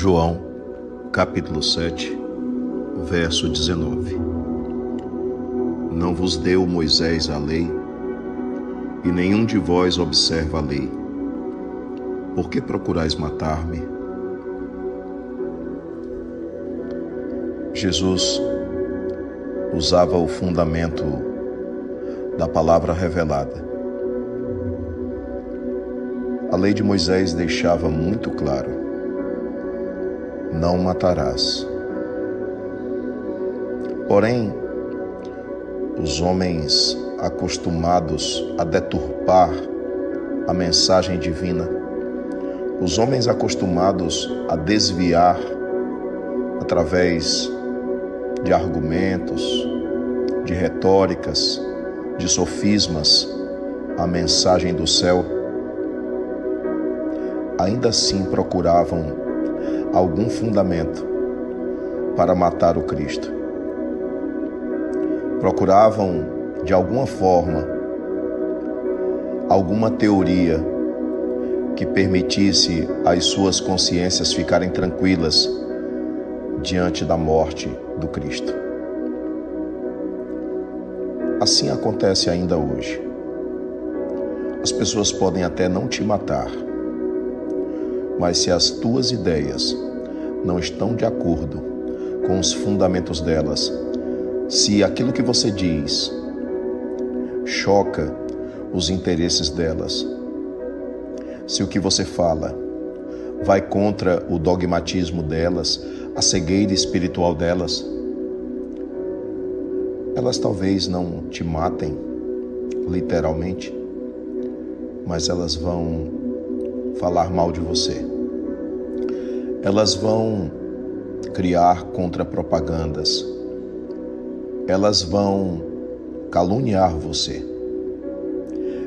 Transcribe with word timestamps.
João, 0.00 0.40
capítulo 1.12 1.62
7, 1.62 2.18
verso 3.04 3.50
19. 3.50 4.18
Não 5.92 6.14
vos 6.14 6.38
deu 6.38 6.66
Moisés 6.66 7.28
a 7.28 7.36
lei, 7.36 7.70
e 9.04 9.12
nenhum 9.12 9.44
de 9.44 9.58
vós 9.58 9.98
observa 9.98 10.56
a 10.56 10.62
lei. 10.62 10.90
Por 12.34 12.48
que 12.48 12.62
procurais 12.62 13.14
matar-me? 13.14 13.82
Jesus 17.74 18.40
usava 19.74 20.16
o 20.16 20.26
fundamento 20.26 21.04
da 22.38 22.48
palavra 22.48 22.94
revelada. 22.94 23.62
A 26.50 26.56
lei 26.56 26.72
de 26.72 26.82
Moisés 26.82 27.34
deixava 27.34 27.90
muito 27.90 28.30
claro: 28.30 28.89
não 30.52 30.78
matarás. 30.78 31.66
Porém, 34.08 34.52
os 36.02 36.20
homens 36.20 36.96
acostumados 37.18 38.44
a 38.58 38.64
deturpar 38.64 39.50
a 40.48 40.54
mensagem 40.54 41.18
divina, 41.18 41.68
os 42.80 42.98
homens 42.98 43.28
acostumados 43.28 44.28
a 44.48 44.56
desviar 44.56 45.38
através 46.60 47.50
de 48.42 48.52
argumentos, 48.52 49.42
de 50.44 50.54
retóricas, 50.54 51.60
de 52.18 52.28
sofismas 52.28 53.28
a 53.98 54.06
mensagem 54.06 54.74
do 54.74 54.86
céu, 54.86 55.24
ainda 57.58 57.90
assim 57.90 58.24
procuravam 58.24 59.29
algum 59.92 60.28
fundamento 60.28 61.06
para 62.16 62.34
matar 62.34 62.76
o 62.76 62.82
Cristo. 62.82 63.32
Procuravam, 65.40 66.24
de 66.64 66.72
alguma 66.72 67.06
forma, 67.06 67.66
alguma 69.48 69.90
teoria 69.90 70.58
que 71.76 71.86
permitisse 71.86 72.86
às 73.04 73.24
suas 73.24 73.58
consciências 73.58 74.32
ficarem 74.32 74.70
tranquilas 74.70 75.48
diante 76.62 77.04
da 77.04 77.16
morte 77.16 77.74
do 77.98 78.06
Cristo. 78.08 78.52
Assim 81.40 81.70
acontece 81.70 82.28
ainda 82.28 82.58
hoje. 82.58 83.02
As 84.62 84.70
pessoas 84.70 85.10
podem 85.10 85.42
até 85.42 85.70
não 85.70 85.88
te 85.88 86.04
matar, 86.04 86.50
mas 88.20 88.36
se 88.36 88.50
as 88.50 88.68
tuas 88.68 89.10
ideias 89.10 89.74
não 90.44 90.58
estão 90.58 90.94
de 90.94 91.06
acordo 91.06 91.62
com 92.26 92.38
os 92.38 92.52
fundamentos 92.52 93.18
delas, 93.22 93.72
se 94.46 94.84
aquilo 94.84 95.10
que 95.10 95.22
você 95.22 95.50
diz 95.50 96.12
choca 97.46 98.14
os 98.74 98.90
interesses 98.90 99.48
delas, 99.48 100.06
se 101.46 101.62
o 101.62 101.66
que 101.66 101.80
você 101.80 102.04
fala 102.04 102.54
vai 103.42 103.62
contra 103.62 104.22
o 104.28 104.38
dogmatismo 104.38 105.22
delas, 105.22 105.82
a 106.14 106.20
cegueira 106.20 106.74
espiritual 106.74 107.34
delas, 107.34 107.86
elas 110.14 110.36
talvez 110.36 110.86
não 110.86 111.22
te 111.30 111.42
matem, 111.42 111.96
literalmente, 112.86 113.74
mas 115.06 115.30
elas 115.30 115.54
vão 115.54 116.19
falar 116.98 117.30
mal 117.30 117.52
de 117.52 117.60
você. 117.60 118.04
Elas 119.62 119.94
vão 119.94 120.50
criar 121.34 121.84
contra-propagandas. 121.92 123.26
Elas 124.66 125.02
vão 125.02 125.62
caluniar 126.30 126.96
você. 126.96 127.44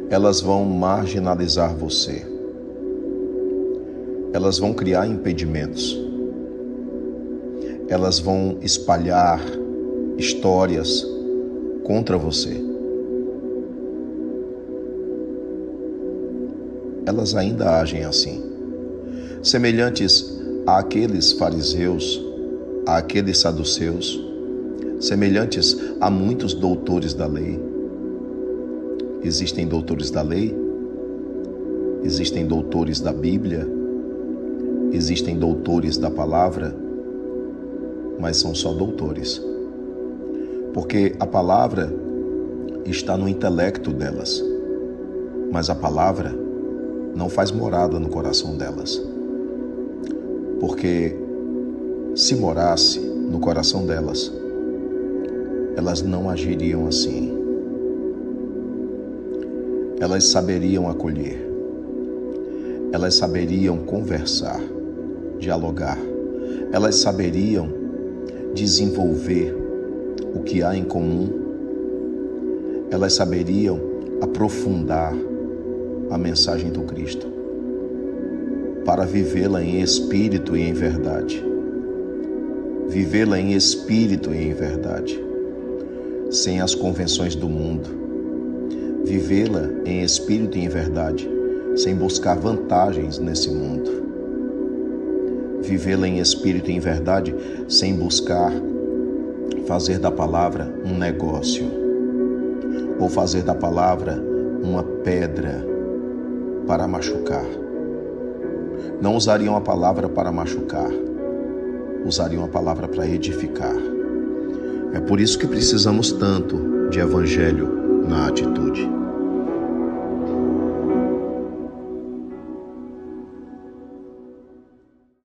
Elas 0.10 0.42
vão 0.42 0.66
marginalizar 0.66 1.76
você. 1.76 2.26
Elas 4.34 4.58
vão 4.58 4.74
criar 4.74 5.08
impedimentos. 5.08 6.00
Elas 7.88 8.20
vão 8.20 8.58
espalhar 8.62 9.40
histórias 10.18 11.06
contra 11.84 12.18
você. 12.18 12.73
Elas 17.06 17.36
ainda 17.36 17.80
agem 17.82 18.06
assim, 18.06 18.42
semelhantes 19.42 20.40
àqueles 20.66 21.34
fariseus, 21.34 22.24
àqueles 22.86 23.40
saduceus, 23.40 24.24
semelhantes 25.02 25.78
a 26.00 26.10
muitos 26.10 26.54
doutores 26.54 27.14
da 27.14 27.28
lei. 27.28 27.60
Existem 29.22 29.68
doutores 29.68 30.12
da 30.12 30.22
lei, 30.22 30.56
existem 32.04 32.46
doutores 32.46 33.02
da 33.02 33.12
Bíblia, 33.12 33.68
existem 34.94 35.38
doutores 35.38 35.98
da 35.98 36.10
palavra, 36.10 36.74
mas 38.18 38.38
são 38.38 38.56
só 38.56 38.72
doutores. 38.72 39.42
Porque 40.74 41.16
a 41.20 41.28
palavra 41.28 41.94
está 42.86 43.18
no 43.18 43.28
intelecto 43.28 43.92
delas, 43.92 44.44
mas 45.52 45.70
a 45.70 45.76
palavra 45.76 46.43
não 47.16 47.30
faz 47.30 47.52
morada 47.52 48.00
no 48.00 48.10
coração 48.10 48.58
delas. 48.58 49.02
Porque 50.60 51.16
se 52.16 52.36
morasse 52.36 53.00
no 53.00 53.40
coração 53.40 53.86
delas, 53.86 54.32
elas 55.76 56.02
não 56.02 56.30
agiriam 56.30 56.88
assim. 56.88 57.38
Elas 60.00 60.26
saberiam 60.26 60.90
acolher, 60.90 61.40
elas 62.92 63.16
saberiam 63.16 63.78
conversar, 63.78 64.60
dialogar, 65.40 65.98
elas 66.72 66.96
saberiam 66.96 67.70
desenvolver 68.54 69.56
o 70.36 70.42
que 70.42 70.62
há 70.62 70.76
em 70.76 70.84
comum, 70.84 71.30
elas 72.92 73.14
saberiam 73.14 73.80
aprofundar 74.22 75.16
a 76.10 76.18
mensagem 76.18 76.72
do 76.72 76.82
Cristo 76.84 77.44
para 78.86 79.06
vivê-la 79.06 79.64
em 79.64 79.82
espírito 79.82 80.56
e 80.56 80.62
em 80.62 80.74
verdade. 80.74 81.44
Vivê-la 82.88 83.40
em 83.40 83.54
espírito 83.54 84.34
e 84.34 84.50
em 84.50 84.54
verdade, 84.54 85.20
sem 86.30 86.60
as 86.60 86.76
convenções 86.76 87.36
do 87.36 87.48
mundo. 87.48 87.90
Vivê-la 89.06 89.70
em 89.86 90.04
espírito 90.04 90.58
e 90.58 90.66
em 90.66 90.70
verdade, 90.70 91.30
sem 91.76 91.96
buscar 91.96 92.38
vantagens 92.38 93.20
nesse 93.20 93.50
mundo. 93.50 94.04
Vivê-la 95.62 96.08
em 96.08 96.20
espírito 96.20 96.70
e 96.70 96.74
em 96.74 96.80
verdade, 96.80 97.34
sem 97.70 97.96
buscar 97.96 98.52
fazer 99.66 99.98
da 99.98 100.12
palavra 100.12 100.74
um 100.86 100.98
negócio, 100.98 101.66
ou 103.00 103.08
fazer 103.08 103.44
da 103.44 103.56
palavra 103.56 104.22
uma 104.62 104.84
pedra 104.84 105.73
para 106.66 106.88
machucar. 106.88 107.46
Não 109.02 109.16
usariam 109.16 109.56
a 109.56 109.62
palavra 109.62 110.08
para 110.08 110.32
machucar, 110.32 110.90
usariam 112.06 112.44
a 112.44 112.48
palavra 112.48 112.88
para 112.88 113.08
edificar. 113.08 113.76
É 114.94 115.00
por 115.00 115.20
isso 115.20 115.38
que 115.40 115.48
precisamos 115.48 116.12
tanto 116.12 116.90
de 116.90 117.00
evangelho 117.00 118.04
na 118.08 118.28
atitude. 118.28 119.03